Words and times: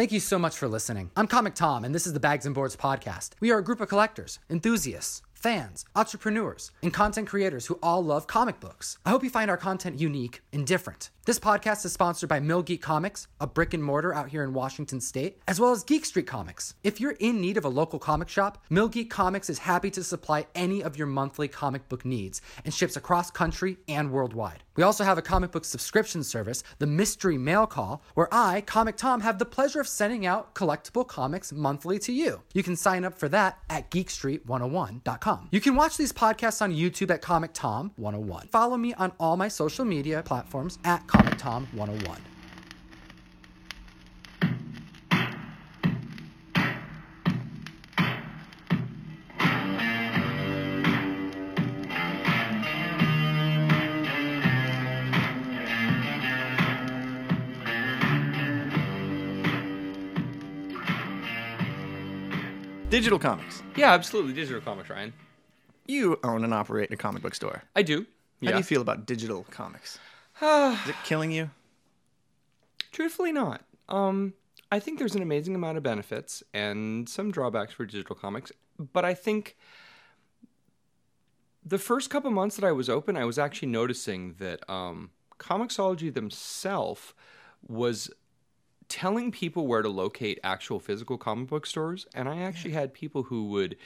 Thank 0.00 0.12
you 0.12 0.20
so 0.20 0.38
much 0.38 0.56
for 0.56 0.66
listening. 0.66 1.10
I'm 1.14 1.26
Comic 1.26 1.54
Tom, 1.54 1.84
and 1.84 1.94
this 1.94 2.06
is 2.06 2.14
the 2.14 2.20
Bags 2.20 2.46
and 2.46 2.54
Boards 2.54 2.74
podcast. 2.74 3.32
We 3.38 3.50
are 3.50 3.58
a 3.58 3.62
group 3.62 3.82
of 3.82 3.90
collectors, 3.90 4.38
enthusiasts, 4.48 5.20
fans, 5.34 5.84
entrepreneurs, 5.94 6.70
and 6.82 6.90
content 6.90 7.28
creators 7.28 7.66
who 7.66 7.78
all 7.82 8.02
love 8.02 8.26
comic 8.26 8.60
books. 8.60 8.96
I 9.04 9.10
hope 9.10 9.22
you 9.22 9.28
find 9.28 9.50
our 9.50 9.58
content 9.58 10.00
unique 10.00 10.40
and 10.54 10.66
different. 10.66 11.10
This 11.30 11.38
podcast 11.38 11.84
is 11.84 11.92
sponsored 11.92 12.28
by 12.28 12.40
Mill 12.40 12.60
Geek 12.60 12.82
Comics, 12.82 13.28
a 13.40 13.46
brick 13.46 13.72
and 13.72 13.84
mortar 13.84 14.12
out 14.12 14.30
here 14.30 14.42
in 14.42 14.52
Washington 14.52 15.00
State, 15.00 15.40
as 15.46 15.60
well 15.60 15.70
as 15.70 15.84
Geek 15.84 16.04
Street 16.04 16.26
Comics. 16.26 16.74
If 16.82 17.00
you're 17.00 17.14
in 17.20 17.40
need 17.40 17.56
of 17.56 17.64
a 17.64 17.68
local 17.68 18.00
comic 18.00 18.28
shop, 18.28 18.64
Mill 18.68 18.88
Geek 18.88 19.10
Comics 19.10 19.48
is 19.48 19.60
happy 19.60 19.92
to 19.92 20.02
supply 20.02 20.48
any 20.56 20.82
of 20.82 20.98
your 20.98 21.06
monthly 21.06 21.46
comic 21.46 21.88
book 21.88 22.04
needs 22.04 22.42
and 22.64 22.74
ships 22.74 22.96
across 22.96 23.30
country 23.30 23.76
and 23.86 24.10
worldwide. 24.10 24.64
We 24.74 24.82
also 24.82 25.04
have 25.04 25.18
a 25.18 25.22
comic 25.22 25.52
book 25.52 25.64
subscription 25.64 26.24
service, 26.24 26.64
the 26.80 26.86
Mystery 26.86 27.38
Mail 27.38 27.66
Call, 27.66 28.02
where 28.14 28.28
I, 28.32 28.62
Comic 28.62 28.96
Tom, 28.96 29.20
have 29.20 29.38
the 29.38 29.44
pleasure 29.44 29.80
of 29.80 29.86
sending 29.86 30.26
out 30.26 30.56
collectible 30.56 31.06
comics 31.06 31.52
monthly 31.52 32.00
to 32.00 32.12
you. 32.12 32.42
You 32.54 32.64
can 32.64 32.74
sign 32.74 33.04
up 33.04 33.16
for 33.16 33.28
that 33.28 33.58
at 33.68 33.90
geekstreet101.com. 33.92 35.48
You 35.52 35.60
can 35.60 35.76
watch 35.76 35.96
these 35.96 36.12
podcasts 36.12 36.60
on 36.60 36.72
YouTube 36.72 37.12
at 37.12 37.22
Comic 37.22 37.52
Tom 37.52 37.92
101. 37.96 38.48
Follow 38.48 38.76
me 38.76 38.94
on 38.94 39.12
all 39.20 39.36
my 39.36 39.48
social 39.48 39.84
media 39.84 40.24
platforms 40.24 40.78
at 40.84 41.06
Comic 41.06 41.19
Tom 41.38 41.66
101. 41.72 42.20
Digital 62.90 63.20
comics. 63.20 63.62
Yeah, 63.76 63.92
absolutely. 63.92 64.32
Digital 64.32 64.60
comics, 64.60 64.90
Ryan. 64.90 65.12
You 65.86 66.18
own 66.24 66.44
and 66.44 66.52
operate 66.52 66.90
a 66.92 66.96
comic 66.96 67.22
book 67.22 67.34
store. 67.34 67.62
I 67.74 67.82
do. 67.82 68.04
How 68.44 68.50
do 68.50 68.58
you 68.58 68.64
feel 68.64 68.82
about 68.82 69.06
digital 69.06 69.46
comics? 69.50 69.98
Is 70.42 70.88
it 70.88 70.96
killing 71.04 71.30
you? 71.30 71.50
Truthfully, 72.92 73.32
not. 73.32 73.62
Um, 73.88 74.34
I 74.72 74.78
think 74.78 74.98
there's 74.98 75.14
an 75.14 75.22
amazing 75.22 75.54
amount 75.54 75.76
of 75.76 75.82
benefits 75.82 76.42
and 76.54 77.08
some 77.08 77.30
drawbacks 77.30 77.74
for 77.74 77.84
digital 77.84 78.16
comics, 78.16 78.52
but 78.78 79.04
I 79.04 79.14
think 79.14 79.56
the 81.64 81.78
first 81.78 82.08
couple 82.08 82.30
months 82.30 82.56
that 82.56 82.64
I 82.64 82.72
was 82.72 82.88
open, 82.88 83.16
I 83.16 83.24
was 83.24 83.38
actually 83.38 83.68
noticing 83.68 84.34
that 84.38 84.68
um, 84.70 85.10
Comixology 85.38 86.12
themselves 86.12 87.12
was 87.66 88.10
telling 88.90 89.30
people 89.30 89.66
where 89.66 89.80
to 89.80 89.88
locate 89.88 90.38
actual 90.42 90.80
physical 90.80 91.16
comic 91.16 91.48
book 91.48 91.64
stores, 91.64 92.06
and 92.12 92.28
I 92.28 92.42
actually 92.42 92.72
had 92.72 92.92
people 92.92 93.22
who 93.22 93.46
would 93.46 93.76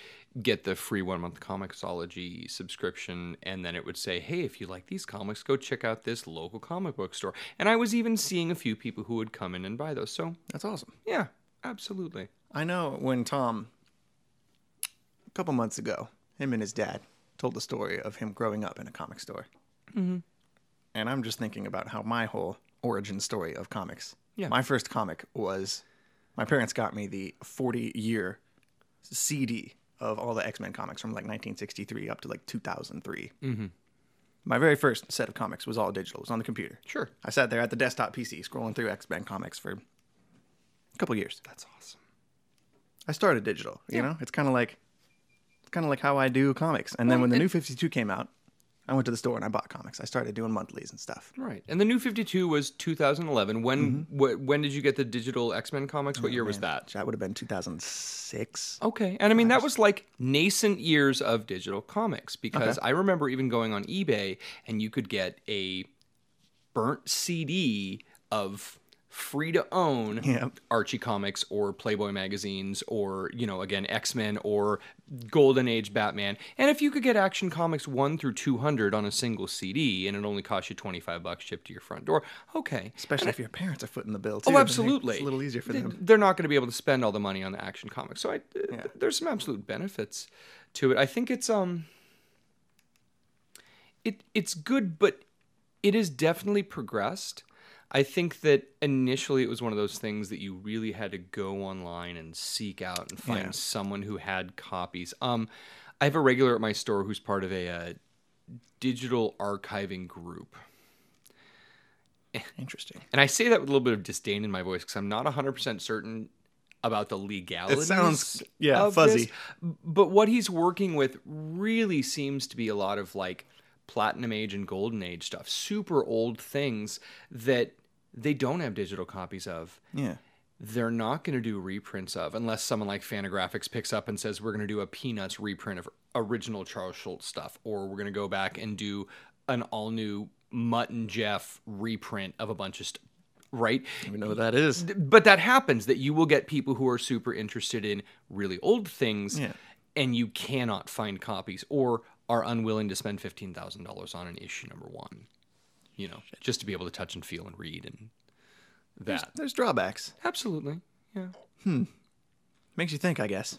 get 0.43 0.65
the 0.65 0.75
free 0.75 1.03
one 1.03 1.21
month 1.21 1.39
Comixology 1.39 2.51
subscription, 2.51 3.37
and 3.43 3.65
then 3.65 3.77
it 3.77 3.85
would 3.85 3.99
say, 3.99 4.19
"Hey, 4.19 4.41
if 4.41 4.61
you 4.61 4.67
like 4.67 4.87
these 4.87 5.07
comics, 5.07 5.45
go 5.45 5.57
check 5.57 5.85
out 5.85 6.03
this 6.03 6.27
local 6.27 6.59
comic 6.59 6.97
book 6.97 7.15
store." 7.15 7.35
And 7.59 7.69
I 7.69 7.77
was 7.77 7.95
even 7.95 8.17
seeing 8.17 8.51
a 8.51 8.57
few 8.57 8.75
people 8.75 9.05
who 9.05 9.17
would 9.17 9.33
come 9.33 9.55
in 9.55 9.65
and 9.65 9.79
buy 9.79 9.95
those. 9.95 10.11
So 10.11 10.35
That's 10.49 10.65
awesome. 10.65 10.95
yeah, 11.07 11.27
absolutely. 11.63 12.29
I 12.53 12.65
know 12.65 12.97
when 12.99 13.25
Tom, 13.25 13.69
a 15.27 15.31
couple 15.31 15.53
months 15.53 15.79
ago, 15.79 16.09
him 16.39 16.53
and 16.53 16.63
his 16.63 16.73
dad 16.73 17.03
told 17.37 17.55
the 17.55 17.61
story 17.61 18.01
of 18.01 18.17
him 18.17 18.33
growing 18.33 18.65
up 18.65 18.81
in 18.81 18.89
a 18.89 18.93
comic 18.93 19.21
store. 19.21 19.47
Mm-hmm. 19.95 20.19
And 20.95 21.11
I'm 21.11 21.23
just 21.23 21.39
thinking 21.39 21.67
about 21.67 21.89
how 21.89 22.03
my 22.03 22.25
whole 22.25 22.57
origin 22.83 23.21
story 23.21 23.55
of 23.55 23.69
comics. 23.69 24.17
Yeah. 24.37 24.49
My 24.49 24.63
first 24.63 24.91
comic 24.91 25.25
was 25.35 25.85
my 26.37 26.45
parents 26.45 26.73
got 26.73 26.95
me 26.95 27.07
the 27.07 27.35
40 27.43 27.93
year 27.95 28.39
CD 29.03 29.75
of 30.01 30.19
all 30.19 30.35
the 30.35 30.47
X 30.47 30.61
Men 30.61 30.73
comics 30.73 31.01
from 31.01 31.11
like 31.11 31.25
1963 31.25 32.09
up 32.09 32.21
to 32.23 32.29
like 32.29 32.45
2003. 32.47 33.31
Mm-hmm. 33.43 33.67
My 34.47 34.59
very 34.59 34.77
first 34.77 35.11
set 35.11 35.29
of 35.29 35.35
comics 35.35 35.67
was 35.67 35.79
all 35.79 35.91
digital. 35.93 36.19
It 36.21 36.25
was 36.25 36.31
on 36.31 36.39
the 36.39 36.45
computer. 36.45 36.79
Sure, 36.85 37.09
I 37.25 37.31
sat 37.31 37.49
there 37.51 37.61
at 37.61 37.71
the 37.71 37.77
desktop 37.77 38.15
PC 38.15 38.47
scrolling 38.47 38.75
through 38.75 38.91
X 38.91 39.09
Men 39.09 39.25
comics 39.25 39.59
for 39.59 39.73
a 39.73 40.99
couple 40.99 41.15
years. 41.15 41.41
that's 41.47 41.65
awesome. 41.77 42.01
I 43.09 43.13
started 43.13 43.45
digital. 43.45 43.81
You 43.89 44.03
know, 44.03 44.17
it's 44.21 44.31
kind 44.31 44.49
of 44.49 44.55
like, 44.55 44.79
it's 45.61 45.71
kind 45.71 45.85
of 45.85 45.91
like 45.91 46.01
how 46.01 46.19
I 46.19 46.29
do 46.29 46.55
comics. 46.55 46.95
And 46.99 47.11
then 47.11 47.21
when 47.21 47.31
the 47.31 47.39
new 47.39 47.49
Fifty 47.49 47.75
Two 47.75 47.89
came 47.89 48.11
out, 48.11 48.29
I 48.87 48.93
went 48.93 49.07
to 49.07 49.11
the 49.11 49.17
store 49.17 49.37
and 49.37 49.45
I 49.45 49.49
bought 49.49 49.69
comics. 49.69 50.01
I 50.01 50.05
started 50.05 50.35
doing 50.35 50.53
monthlies 50.53 50.91
and 50.91 51.01
stuff. 51.01 51.33
Right, 51.37 51.65
and 51.69 51.81
the 51.81 51.85
new 51.85 51.99
Fifty 51.99 52.25
Two 52.25 52.49
was 52.49 52.71
2011. 52.71 53.63
When 53.63 54.07
mm-hmm. 54.07 54.17
wh- 54.17 54.47
when 54.47 54.63
did 54.63 54.73
you 54.73 54.83
get 54.83 54.97
the 54.97 55.05
digital 55.05 55.55
X 55.55 55.73
Men 55.73 55.87
comics? 55.87 56.21
What 56.21 56.29
oh, 56.29 56.33
year 56.33 56.45
was 56.45 56.61
that? 56.61 56.89
That 56.89 57.07
would 57.07 57.15
have 57.15 57.21
been 57.21 57.35
2006. 57.35 58.79
Okay, 58.83 59.17
and 59.21 59.33
I 59.33 59.35
mean 59.35 59.49
that 59.49 59.63
was 59.63 59.79
like 59.79 60.07
nascent 60.19 60.81
years 60.81 61.21
of 61.23 61.47
digital 61.47 61.81
comics 61.81 62.37
because 62.37 62.79
I 62.83 62.91
remember 62.91 63.29
even 63.29 63.49
going 63.49 63.73
on 63.73 63.85
eBay 63.85 64.39
and 64.67 64.83
you 64.83 64.91
could 64.91 65.09
get 65.09 65.39
a 65.49 65.85
burnt 66.75 67.09
CD 67.09 68.05
of 68.31 68.79
free 69.15 69.53
to 69.53 69.65
own 69.71 70.21
Yeah. 70.25 70.49
Archie 70.73 70.99
comics 70.99 71.45
or 71.49 71.73
Playboy 71.73 72.11
magazines 72.11 72.83
or 72.89 73.31
you 73.33 73.47
know 73.47 73.63
again 73.63 73.87
X-Men 73.89 74.39
or 74.43 74.81
Golden 75.31 75.69
Age 75.69 75.93
Batman. 75.95 76.37
And 76.59 76.69
if 76.69 76.83
you 76.83 76.91
could 76.91 77.05
get 77.05 77.15
Action 77.15 77.49
Comics 77.49 77.87
1 77.87 78.19
through 78.19 78.33
200 78.35 78.93
on 78.93 79.05
a 79.05 79.13
single 79.13 79.47
CD 79.47 80.09
and 80.09 80.17
it 80.17 80.25
only 80.25 80.43
cost 80.43 80.69
you 80.69 80.75
25 80.75 81.23
bucks 81.23 81.45
shipped 81.45 81.69
to 81.69 81.73
your 81.73 81.81
front 81.81 82.07
door, 82.07 82.25
okay. 82.57 82.93
Especially 82.97 83.29
if 83.29 83.39
your 83.39 83.49
parents 83.49 83.85
are 83.85 83.87
footing 83.87 84.13
the 84.13 84.19
bill 84.19 84.41
too. 84.41 84.53
Oh, 84.53 84.59
absolutely. 84.59 85.15
It's 85.15 85.23
a 85.23 85.25
little 85.25 85.43
easier 85.43 85.63
for 85.63 85.73
They- 85.73 85.83
them. 85.83 85.97
They're 86.01 86.19
not 86.19 86.37
going 86.37 86.43
to 86.43 86.49
be 86.49 86.57
able 86.57 86.67
to 86.67 86.73
spend 86.73 87.05
all 87.05 87.13
the 87.13 87.21
money 87.21 87.45
on 87.45 87.53
the 87.53 87.65
action 87.65 87.89
comics. 87.91 88.21
So 88.21 88.33
I, 88.33 88.41
th- 88.53 88.67
there's 88.97 89.17
some 89.19 89.29
absolute 89.29 89.65
benefits 89.65 90.27
to 90.75 90.91
it. 90.91 90.99
I 90.99 91.07
think 91.07 91.31
it's 91.31 91.49
um, 91.49 91.85
it 94.05 94.25
it's 94.35 94.55
good, 94.55 94.99
but 94.99 95.21
it 95.85 95.95
has 95.95 96.11
definitely 96.11 96.65
progressed. 96.65 97.45
I 97.95 98.03
think 98.03 98.41
that 98.41 98.65
initially 98.83 99.45
it 99.45 99.49
was 99.49 99.63
one 99.63 99.73
of 99.73 99.79
those 99.79 99.99
things 99.99 100.29
that 100.31 100.41
you 100.41 100.55
really 100.55 100.93
had 100.93 101.13
to 101.13 101.19
go 101.19 101.63
online 101.63 102.17
and 102.17 102.35
seek 102.35 102.83
out 102.83 103.09
and 103.11 103.19
find 103.21 103.45
Yeah. 103.47 103.51
someone 103.53 104.03
who 104.03 104.17
had 104.17 104.57
copies. 104.57 105.15
Um, 105.23 105.49
I 106.01 106.05
have 106.07 106.17
a 106.17 106.21
regular 106.21 106.57
at 106.57 106.61
my 106.61 106.73
store 106.73 107.05
who's 107.05 107.21
part 107.21 107.45
of 107.45 107.53
a 107.53 107.69
uh, 107.69 107.93
digital 108.81 109.37
archiving 109.39 110.09
group. 110.09 110.57
Interesting. 112.59 113.01
And 113.13 113.21
I 113.21 113.27
say 113.27 113.49
that 113.49 113.61
with 113.61 113.69
a 113.69 113.73
little 113.73 113.85
bit 113.85 113.93
of 113.93 114.03
disdain 114.03 114.45
in 114.45 114.51
my 114.51 114.63
voice 114.63 114.83
because 114.83 114.97
I'm 114.97 115.09
not 115.09 115.25
100% 115.25 115.81
certain 115.81 116.29
about 116.83 117.09
the 117.09 117.17
legality. 117.17 117.75
It 117.81 117.83
sounds, 117.83 118.43
yeah, 118.59 118.91
fuzzy. 118.91 119.27
this. 119.27 119.29
But 119.85 120.11
what 120.11 120.27
he's 120.29 120.51
working 120.51 120.97
with 120.97 121.19
really 121.25 122.03
seems 122.03 122.49
to 122.49 122.57
be 122.57 122.67
a 122.69 122.75
lot 122.75 122.99
of 122.99 123.15
like 123.15 123.47
platinum 123.87 124.33
age 124.33 124.53
and 124.53 124.67
golden 124.67 125.03
age 125.03 125.27
stuff, 125.27 125.49
super 125.49 126.05
old 126.05 126.41
things 126.41 126.99
that 127.31 127.73
they 128.17 128.35
don't 128.35 128.61
have 128.61 128.75
digital 128.75 129.05
copies 129.05 129.47
of. 129.47 129.81
Yeah. 129.93 130.17
They're 130.61 130.91
not 130.91 131.25
going 131.25 131.37
to 131.37 131.43
do 131.43 131.59
reprints 131.59 132.17
of 132.17 132.35
unless 132.35 132.63
someone 132.63 132.87
like 132.89 133.03
Fantagraphics 133.03 133.69
picks 133.71 133.93
up 133.93 134.09
and 134.09 134.19
says 134.19 134.41
we're 134.41 134.53
going 134.53 134.61
to 134.61 134.67
do 134.67 134.81
a 134.81 134.87
Peanuts 134.87 135.41
reprint 135.41 135.81
of 135.81 135.89
original 136.15 136.65
Charles 136.65 136.95
Schulz 136.97 137.27
stuff, 137.27 137.59
or 137.65 137.87
we're 137.89 137.97
going 137.97 138.07
to 138.07 138.13
go 138.13 138.29
back 138.29 138.57
and 138.57 138.77
do 138.77 139.09
an 139.49 139.63
all 139.63 139.91
new 139.91 140.29
Mutt 140.53 140.91
and 140.91 141.11
Jeff 141.11 141.61
reprint 141.67 142.35
of 142.39 142.51
a 142.51 142.55
bunch 142.55 142.81
of 142.81 142.87
stuff. 142.87 143.03
Right? 143.51 143.85
You 144.05 144.17
know 144.17 144.29
what 144.29 144.37
that 144.39 144.55
is? 144.55 144.83
but 144.85 145.25
that 145.25 145.39
happens 145.41 145.87
that 145.87 145.99
you 145.99 146.15
will 146.15 146.27
get 146.27 146.47
people 146.47 146.75
who 146.75 146.89
are 146.89 146.99
super 146.99 147.33
interested 147.35 147.85
in 147.85 148.03
really 148.31 148.59
old 148.61 148.89
things 148.89 149.39
Yeah. 149.39 149.53
and 149.97 150.15
you 150.17 150.29
cannot 150.29 150.89
find 150.89 151.21
copies 151.21 151.65
or 151.69 152.03
are 152.29 152.45
unwilling 152.45 152.89
to 152.89 152.97
spend 152.97 153.21
$15,000 153.21 154.15
on 154.15 154.27
an 154.27 154.37
issue 154.39 154.67
number 154.69 154.87
1 154.87 155.27
you 155.97 156.09
know 156.09 156.23
just 156.41 156.61
to 156.61 156.67
be 156.67 156.73
able 156.73 156.85
to 156.87 156.91
touch 156.91 157.15
and 157.15 157.25
feel 157.25 157.47
and 157.47 157.59
read 157.59 157.85
and 157.85 158.11
that 159.01 159.31
There's 159.35 159.53
drawbacks. 159.53 160.13
absolutely 160.25 160.81
yeah 161.15 161.29
Hmm. 161.63 161.85
Makes 162.77 162.93
you 162.93 162.99
think, 162.99 163.21
I 163.21 163.27
guess. 163.27 163.59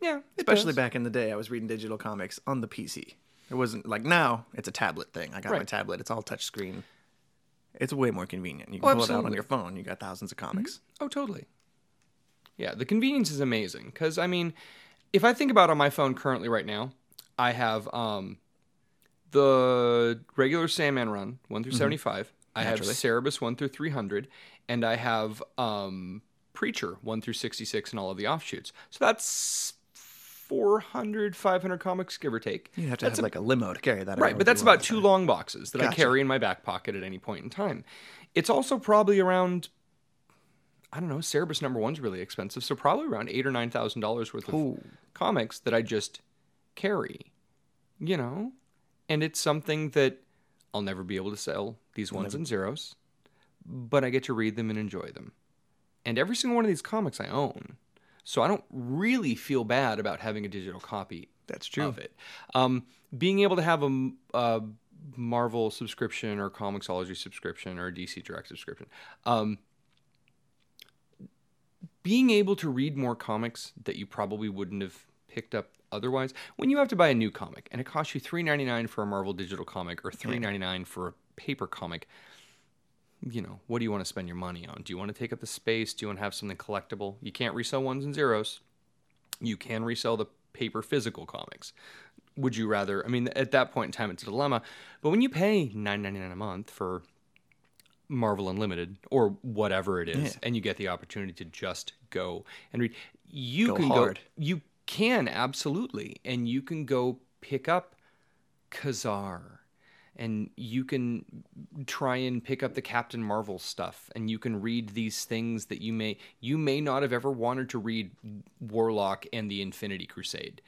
yeah 0.00 0.20
Especially 0.38 0.66
does. 0.72 0.76
back 0.76 0.94
in 0.94 1.02
the 1.02 1.10
day, 1.10 1.32
I 1.32 1.36
was 1.36 1.50
reading 1.50 1.66
digital 1.66 1.96
comics 1.98 2.38
on 2.46 2.60
the 2.60 2.68
PC. 2.68 3.14
It 3.50 3.54
wasn't 3.54 3.86
like 3.88 4.04
now. 4.04 4.46
It's 4.54 4.68
a 4.68 4.72
tablet 4.72 5.12
thing. 5.12 5.32
I 5.34 5.40
got 5.40 5.52
my 5.52 5.64
tablet. 5.64 6.00
It's 6.00 6.10
all 6.10 6.22
touchscreen. 6.22 6.82
It's 7.80 7.92
way 7.92 8.10
more 8.10 8.26
convenient. 8.26 8.72
You 8.72 8.80
Oh, 8.82 8.86
can 8.88 8.96
pull 8.96 9.04
it 9.04 9.10
out 9.10 9.24
on 9.24 9.32
your 9.32 9.42
phone. 9.42 9.76
You 9.76 9.82
got 9.82 9.98
thousands 10.00 10.30
of 10.30 10.36
comics. 10.38 10.80
oh 11.00 11.08
totally 11.08 11.46
yeah 12.56 12.72
the 12.74 12.84
convenience 12.84 13.32
is 13.32 13.40
amazing 13.40 13.86
because 13.86 14.16
i 14.16 14.28
mean 14.28 14.54
if 15.12 15.24
i 15.24 15.32
think 15.32 15.50
about 15.50 15.70
on 15.70 15.76
my 15.76 15.90
phone 15.90 16.14
currently 16.14 16.48
right 16.48 16.64
now 16.64 16.92
i 17.36 17.50
have 17.50 17.92
um 17.92 18.38
the 19.34 20.20
regular 20.36 20.66
sandman 20.68 21.10
run 21.10 21.38
1 21.48 21.62
through 21.62 21.72
75 21.72 22.32
i 22.56 22.62
have 22.62 22.78
Naturally. 22.78 22.94
cerebus 22.94 23.40
1 23.40 23.56
through 23.56 23.68
300 23.68 24.28
and 24.68 24.84
i 24.84 24.96
have 24.96 25.42
um 25.58 26.22
preacher 26.54 26.96
1 27.02 27.20
through 27.20 27.34
66 27.34 27.90
and 27.90 28.00
all 28.00 28.10
of 28.10 28.16
the 28.16 28.26
offshoots 28.26 28.72
so 28.90 29.04
that's 29.04 29.74
400 29.92 31.34
500 31.34 31.78
comics 31.78 32.16
give 32.18 32.32
or 32.32 32.38
take 32.38 32.70
You 32.76 32.88
have 32.88 32.98
to 32.98 33.06
That's 33.06 33.16
have 33.18 33.22
a- 33.22 33.26
like 33.26 33.34
a 33.34 33.40
limo 33.40 33.72
to 33.72 33.80
carry 33.80 34.04
that. 34.04 34.18
Right, 34.18 34.36
but 34.36 34.44
that's 34.46 34.60
about 34.62 34.82
two 34.82 35.00
long 35.00 35.26
boxes 35.26 35.70
that 35.72 35.80
I 35.82 35.90
carry 35.92 36.20
in 36.20 36.26
my 36.26 36.36
back 36.38 36.62
pocket 36.62 36.94
at 36.94 37.02
any 37.02 37.18
point 37.18 37.44
in 37.44 37.50
time. 37.50 37.82
It's 38.34 38.50
also 38.50 38.78
probably 38.78 39.18
around, 39.20 39.70
I 40.92 41.00
don't 41.00 41.08
know, 41.08 41.16
Cerebus 41.22 41.62
number 41.62 41.80
one's 41.80 41.98
really 41.98 42.20
expensive, 42.20 42.62
so 42.62 42.74
probably 42.74 43.06
around 43.06 43.30
eight 43.30 43.46
or 43.46 43.50
nine 43.50 43.70
thousand 43.70 44.02
dollars 44.02 44.34
worth 44.34 44.46
of 44.48 44.54
Ooh. 44.54 44.80
comics 45.14 45.58
that 45.60 45.72
I 45.72 45.80
just 45.80 46.20
carry. 46.74 47.32
You 47.98 48.18
know? 48.18 48.52
And 49.08 49.22
it's 49.22 49.40
something 49.40 49.90
that 49.90 50.22
I'll 50.72 50.82
never 50.82 51.02
be 51.02 51.16
able 51.16 51.30
to 51.30 51.36
sell 51.36 51.76
these 51.94 52.12
ones 52.12 52.34
and 52.34 52.46
zeros, 52.46 52.96
but 53.64 54.04
I 54.04 54.10
get 54.10 54.24
to 54.24 54.34
read 54.34 54.56
them 54.56 54.70
and 54.70 54.78
enjoy 54.78 55.10
them. 55.14 55.32
And 56.04 56.18
every 56.18 56.36
single 56.36 56.56
one 56.56 56.64
of 56.64 56.68
these 56.68 56.82
comics 56.82 57.20
I 57.20 57.28
own. 57.28 57.76
So 58.24 58.42
I 58.42 58.48
don't 58.48 58.64
really 58.70 59.34
feel 59.34 59.64
bad 59.64 60.00
about 60.00 60.20
having 60.20 60.44
a 60.44 60.48
digital 60.48 60.80
copy 60.80 61.28
That's 61.46 61.66
true. 61.66 61.84
of 61.84 61.98
it. 61.98 62.14
Um, 62.54 62.84
being 63.16 63.40
able 63.40 63.56
to 63.56 63.62
have 63.62 63.82
a 63.82 64.62
Marvel 65.16 65.70
subscription 65.70 66.38
or 66.38 66.50
Comixology 66.50 67.16
subscription 67.16 67.78
or 67.78 67.88
a 67.88 67.92
DC 67.92 68.24
Direct 68.24 68.48
subscription, 68.48 68.86
um, 69.26 69.58
being 72.02 72.30
able 72.30 72.56
to 72.56 72.68
read 72.68 72.96
more 72.96 73.14
comics 73.14 73.72
that 73.84 73.96
you 73.96 74.06
probably 74.06 74.48
wouldn't 74.48 74.82
have 74.82 75.06
picked 75.28 75.54
up 75.54 75.70
otherwise. 75.94 76.34
When 76.56 76.68
you 76.70 76.78
have 76.78 76.88
to 76.88 76.96
buy 76.96 77.08
a 77.08 77.14
new 77.14 77.30
comic 77.30 77.68
and 77.70 77.80
it 77.80 77.84
costs 77.84 78.14
you 78.14 78.20
three 78.20 78.42
ninety 78.42 78.64
nine 78.64 78.86
for 78.88 79.02
a 79.02 79.06
Marvel 79.06 79.32
digital 79.32 79.64
comic 79.64 80.04
or 80.04 80.10
three 80.12 80.38
ninety 80.38 80.58
nine 80.58 80.84
for 80.84 81.08
a 81.08 81.12
paper 81.36 81.66
comic, 81.66 82.06
you 83.30 83.40
know, 83.40 83.60
what 83.68 83.78
do 83.78 83.84
you 83.84 83.90
want 83.90 84.02
to 84.02 84.08
spend 84.08 84.28
your 84.28 84.36
money 84.36 84.66
on? 84.66 84.82
Do 84.84 84.92
you 84.92 84.98
want 84.98 85.08
to 85.14 85.18
take 85.18 85.32
up 85.32 85.40
the 85.40 85.46
space? 85.46 85.94
Do 85.94 86.04
you 86.04 86.08
want 86.08 86.18
to 86.18 86.24
have 86.24 86.34
something 86.34 86.58
collectible? 86.58 87.16
You 87.22 87.32
can't 87.32 87.54
resell 87.54 87.82
ones 87.82 88.04
and 88.04 88.14
zeros. 88.14 88.60
You 89.40 89.56
can 89.56 89.84
resell 89.84 90.16
the 90.16 90.26
paper 90.52 90.82
physical 90.82 91.24
comics. 91.26 91.72
Would 92.36 92.56
you 92.56 92.66
rather? 92.66 93.04
I 93.04 93.08
mean, 93.08 93.28
at 93.28 93.52
that 93.52 93.72
point 93.72 93.88
in 93.88 93.92
time, 93.92 94.10
it's 94.10 94.22
a 94.22 94.26
dilemma. 94.26 94.62
But 95.00 95.10
when 95.10 95.22
you 95.22 95.28
pay 95.28 95.70
nine 95.74 96.02
ninety 96.02 96.18
nine 96.20 96.32
a 96.32 96.36
month 96.36 96.70
for 96.70 97.02
Marvel 98.08 98.48
Unlimited 98.50 98.96
or 99.10 99.30
whatever 99.42 100.02
it 100.02 100.08
is, 100.08 100.34
Yeah. 100.34 100.38
and 100.42 100.54
you 100.56 100.60
get 100.60 100.76
the 100.76 100.88
opportunity 100.88 101.32
to 101.32 101.44
just 101.44 101.92
go 102.10 102.44
and 102.72 102.82
read, 102.82 102.92
you 103.30 103.68
Go 103.68 103.74
can 103.76 103.84
hard. 103.86 104.16
go. 104.16 104.20
You 104.44 104.60
can 104.86 105.28
absolutely, 105.28 106.16
and 106.24 106.48
you 106.48 106.62
can 106.62 106.84
go 106.84 107.18
pick 107.40 107.68
up 107.68 107.96
Ka-Zar, 108.70 109.60
and 110.16 110.50
you 110.56 110.84
can 110.84 111.24
try 111.86 112.16
and 112.16 112.42
pick 112.42 112.62
up 112.62 112.74
the 112.74 112.82
Captain 112.82 113.22
Marvel 113.22 113.58
stuff, 113.58 114.10
and 114.14 114.30
you 114.30 114.38
can 114.38 114.60
read 114.60 114.90
these 114.90 115.24
things 115.24 115.66
that 115.66 115.80
you 115.80 115.92
may 115.92 116.18
you 116.40 116.56
may 116.56 116.80
not 116.80 117.02
have 117.02 117.12
ever 117.12 117.30
wanted 117.30 117.68
to 117.70 117.78
read 117.78 118.12
Warlock 118.60 119.26
and 119.32 119.50
the 119.50 119.62
Infinity 119.62 120.06
Crusade. 120.06 120.62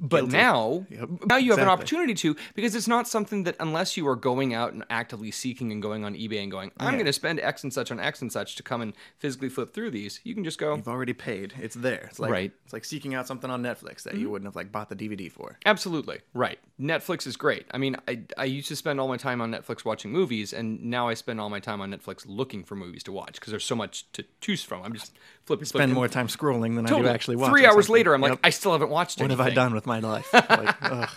But 0.00 0.20
Guilty. 0.22 0.32
now, 0.36 0.86
Yep, 0.88 1.08
now 1.26 1.36
you 1.36 1.50
have 1.50 1.60
an 1.60 1.68
opportunity 1.68 2.14
to 2.14 2.34
because 2.54 2.74
it's 2.74 2.88
not 2.88 3.06
something 3.06 3.42
that 3.44 3.56
unless 3.60 3.96
you 3.96 4.08
are 4.08 4.16
going 4.16 4.54
out 4.54 4.72
and 4.72 4.84
actively 4.88 5.30
seeking 5.30 5.70
and 5.70 5.82
going 5.82 6.02
on 6.04 6.14
eBay 6.14 6.42
and 6.42 6.50
going, 6.50 6.72
I'm 6.78 6.86
Yeah. 6.86 6.92
going 6.92 7.06
to 7.06 7.12
spend 7.12 7.40
X 7.40 7.62
and 7.62 7.72
such 7.72 7.90
on 7.90 8.00
X 8.00 8.22
and 8.22 8.32
such 8.32 8.56
to 8.56 8.62
come 8.62 8.80
and 8.80 8.94
physically 9.18 9.50
flip 9.50 9.74
through 9.74 9.90
these. 9.90 10.20
You 10.24 10.34
can 10.34 10.44
just 10.44 10.58
go, 10.58 10.74
You've 10.76 10.88
already 10.88 11.12
paid. 11.12 11.52
It's 11.60 11.74
there. 11.74 12.06
It's 12.10 12.18
like 12.18 12.30
Right. 12.30 12.52
it's 12.64 12.72
like 12.72 12.86
seeking 12.86 13.14
out 13.14 13.26
something 13.26 13.50
on 13.50 13.62
Netflix 13.62 14.02
that 14.04 14.14
you 14.14 14.20
mm-hmm. 14.20 14.30
wouldn't 14.30 14.46
have 14.48 14.56
like 14.56 14.72
bought 14.72 14.88
the 14.88 14.96
DVD 14.96 15.30
for. 15.30 15.58
Absolutely. 15.66 16.20
Right. 16.32 16.58
Netflix 16.80 17.26
is 17.26 17.36
great. 17.36 17.66
I 17.70 17.78
mean, 17.78 17.96
I, 18.08 18.20
I 18.38 18.44
used 18.44 18.68
to 18.68 18.76
spend 18.76 18.98
all 19.00 19.08
my 19.08 19.16
time 19.16 19.40
on 19.40 19.50
Netflix 19.50 19.84
watching 19.84 20.10
movies, 20.12 20.52
and 20.52 20.82
now 20.84 21.08
I 21.08 21.14
spend 21.14 21.40
all 21.40 21.48
my 21.50 21.60
time 21.60 21.80
on 21.80 21.90
Netflix 21.90 22.24
looking 22.26 22.64
for 22.64 22.76
movies 22.76 23.02
to 23.04 23.12
watch 23.12 23.34
because 23.34 23.50
there's 23.50 23.64
so 23.64 23.76
much 23.76 24.10
to 24.12 24.24
choose 24.40 24.62
from. 24.62 24.82
I'm 24.82 24.92
just 24.92 25.12
flipping. 25.44 25.64
Spend 25.66 25.92
more 25.92 26.08
time 26.08 26.28
scrolling 26.28 26.76
than 26.76 26.86
I 26.86 26.90
do 26.90 27.06
actually 27.08 27.36
watching. 27.36 27.52
Three 27.54 27.64
hours 27.66 27.86
something. 27.86 27.94
later, 27.94 28.14
I'm 28.14 28.22
Yep. 28.22 28.30
like, 28.30 28.40
I 28.44 28.50
still 28.50 28.72
haven't 28.72 28.90
watched 28.90 29.18
it 29.20 29.24
what 29.24 29.30
anything. 29.30 29.44
have 29.44 29.52
I 29.52 29.54
done 29.54 29.65
with 29.72 29.86
my 29.86 30.00
life? 30.00 30.32
Like, 30.32 30.76
ugh. 30.82 31.10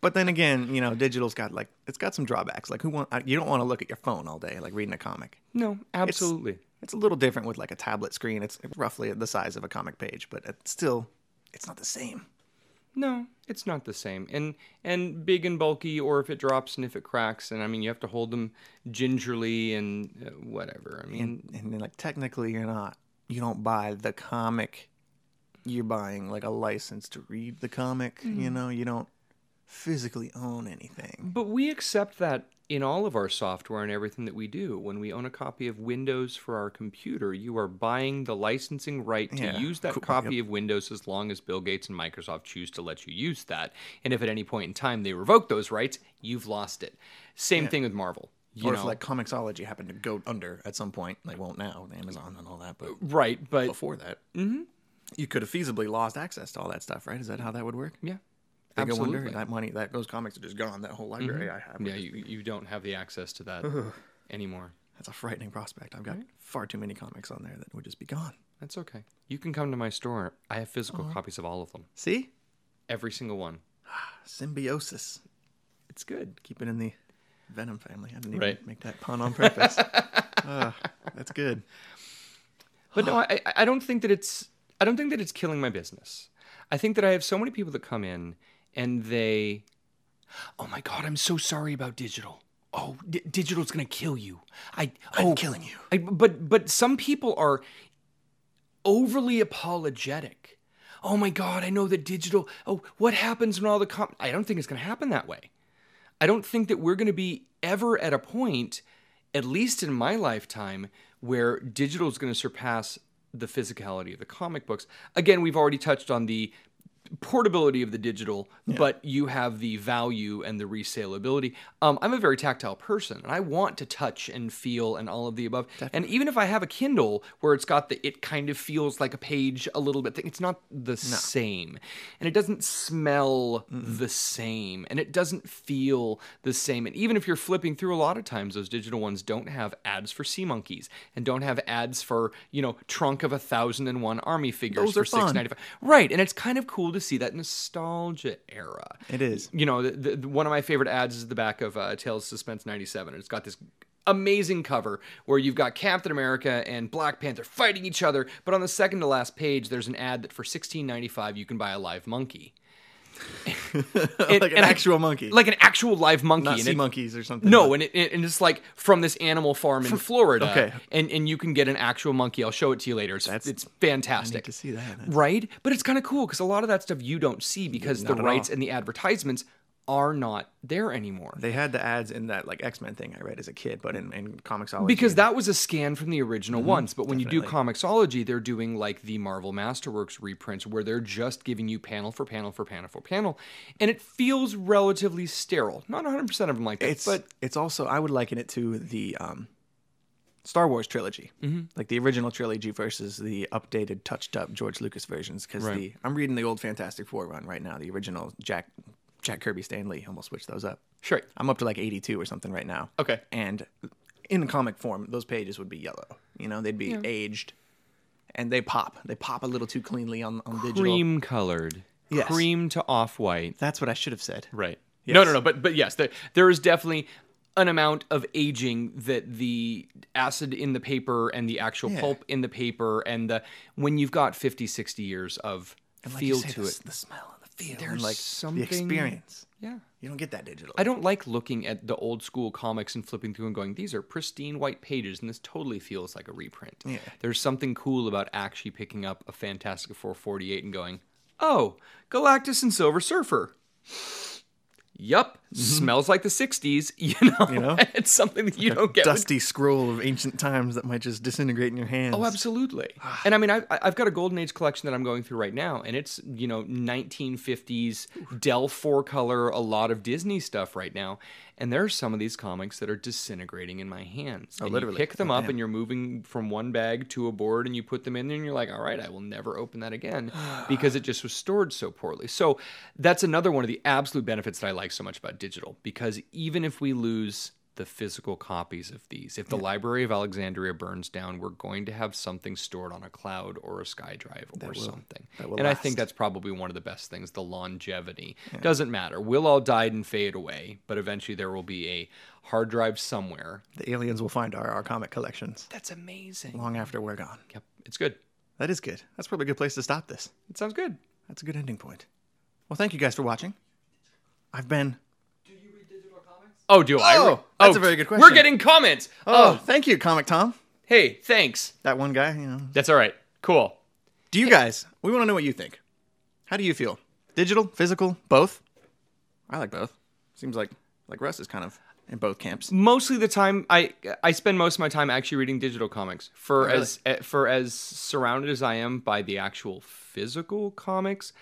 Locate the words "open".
279.56-279.78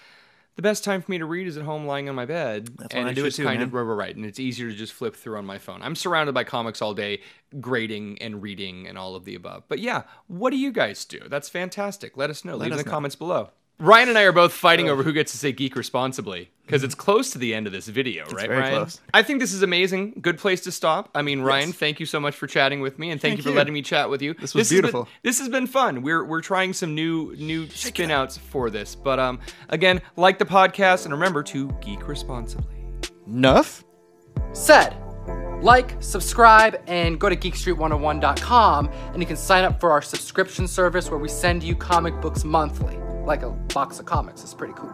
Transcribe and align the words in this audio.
the 0.56 0.62
best 0.62 0.84
time 0.84 1.00
for 1.00 1.10
me 1.10 1.18
to 1.18 1.24
read 1.24 1.46
is 1.46 1.56
at 1.56 1.64
home 1.64 1.86
lying 1.86 2.08
on 2.08 2.14
my 2.14 2.26
bed. 2.26 2.68
That's 2.78 2.94
and 2.94 3.06
I 3.06 3.10
it's 3.10 3.18
do 3.18 3.24
it 3.26 3.34
too, 3.34 3.44
kind 3.44 3.60
man. 3.60 3.68
of 3.68 3.74
right, 3.74 3.82
right, 3.82 4.16
and 4.16 4.26
it's 4.26 4.38
easier 4.38 4.70
to 4.70 4.76
just 4.76 4.92
flip 4.92 5.16
through 5.16 5.38
on 5.38 5.46
my 5.46 5.58
phone. 5.58 5.80
I'm 5.82 5.96
surrounded 5.96 6.32
by 6.32 6.44
comics 6.44 6.82
all 6.82 6.94
day, 6.94 7.20
grading 7.60 8.20
and 8.20 8.42
reading 8.42 8.86
and 8.86 8.98
all 8.98 9.14
of 9.14 9.24
the 9.24 9.34
above. 9.34 9.64
But 9.68 9.78
yeah, 9.78 10.02
what 10.26 10.50
do 10.50 10.56
you 10.56 10.72
guys 10.72 11.04
do? 11.04 11.20
That's 11.28 11.48
fantastic. 11.48 12.16
Let 12.16 12.30
us 12.30 12.44
know. 12.44 12.56
Leave 12.56 12.72
in 12.72 12.78
the 12.78 12.84
know. 12.84 12.90
comments 12.90 13.16
below. 13.16 13.50
Ryan 13.82 14.10
and 14.10 14.16
I 14.18 14.22
are 14.22 14.32
both 14.32 14.52
fighting 14.52 14.88
over 14.88 15.02
who 15.02 15.12
gets 15.12 15.32
to 15.32 15.38
say 15.38 15.50
geek 15.50 15.74
responsibly 15.74 16.50
because 16.64 16.84
it's 16.84 16.94
close 16.94 17.30
to 17.32 17.38
the 17.38 17.52
end 17.52 17.66
of 17.66 17.72
this 17.72 17.88
video, 17.88 18.24
right, 18.26 18.46
very 18.46 18.60
Ryan? 18.60 18.74
close. 18.76 19.00
I 19.12 19.22
think 19.24 19.40
this 19.40 19.52
is 19.52 19.62
amazing. 19.62 20.14
Good 20.22 20.38
place 20.38 20.60
to 20.62 20.72
stop. 20.72 21.10
I 21.16 21.22
mean, 21.22 21.40
Ryan, 21.40 21.72
thank 21.72 21.98
you 21.98 22.06
so 22.06 22.20
much 22.20 22.36
for 22.36 22.46
chatting 22.46 22.80
with 22.80 22.98
me, 22.98 23.10
and 23.10 23.20
thank, 23.20 23.32
Thank 23.32 23.38
you 23.38 23.42
for 23.42 23.48
you. 23.50 23.56
letting 23.56 23.74
me 23.74 23.82
chat 23.82 24.08
with 24.08 24.22
you. 24.22 24.34
This 24.34 24.54
was 24.54 24.68
has 24.68 24.68
been- 24.70 24.82
beautiful. 24.82 25.08
this 25.24 25.40
has 25.40 25.48
been 25.48 25.66
fun. 25.66 26.02
We're 26.02 26.24
we're 26.24 26.40
trying 26.42 26.72
some 26.74 26.94
new 26.94 27.34
new 27.36 27.68
spin 27.70 28.12
outs 28.12 28.38
for 28.38 28.70
this, 28.70 28.94
but 28.94 29.18
um, 29.18 29.40
again, 29.68 30.00
like 30.16 30.38
the 30.38 30.46
podcast 30.46 31.04
and 31.04 31.12
remember 31.12 31.42
to 31.42 31.68
geek 31.80 32.06
responsibly. 32.06 32.76
Nuff? 33.26 33.84
Said. 34.52 34.96
Like, 35.60 35.94
subscribe, 36.00 36.80
and 36.88 37.20
go 37.20 37.28
to 37.28 37.36
geekstreet101.com 37.36 38.88
and 39.12 39.22
you 39.22 39.26
can 39.26 39.36
sign 39.36 39.62
up 39.64 39.78
for 39.80 39.92
our 39.92 40.02
subscription 40.02 40.66
service 40.66 41.08
where 41.08 41.20
we 41.20 41.28
send 41.28 41.62
you 41.62 41.76
comic 41.76 42.20
books 42.20 42.42
monthly. 42.42 42.98
Like 43.24 43.42
a 43.42 43.50
box 43.50 44.00
of 44.00 44.06
comics. 44.06 44.42
It's 44.42 44.54
pretty 44.54 44.74
cool. 44.76 44.92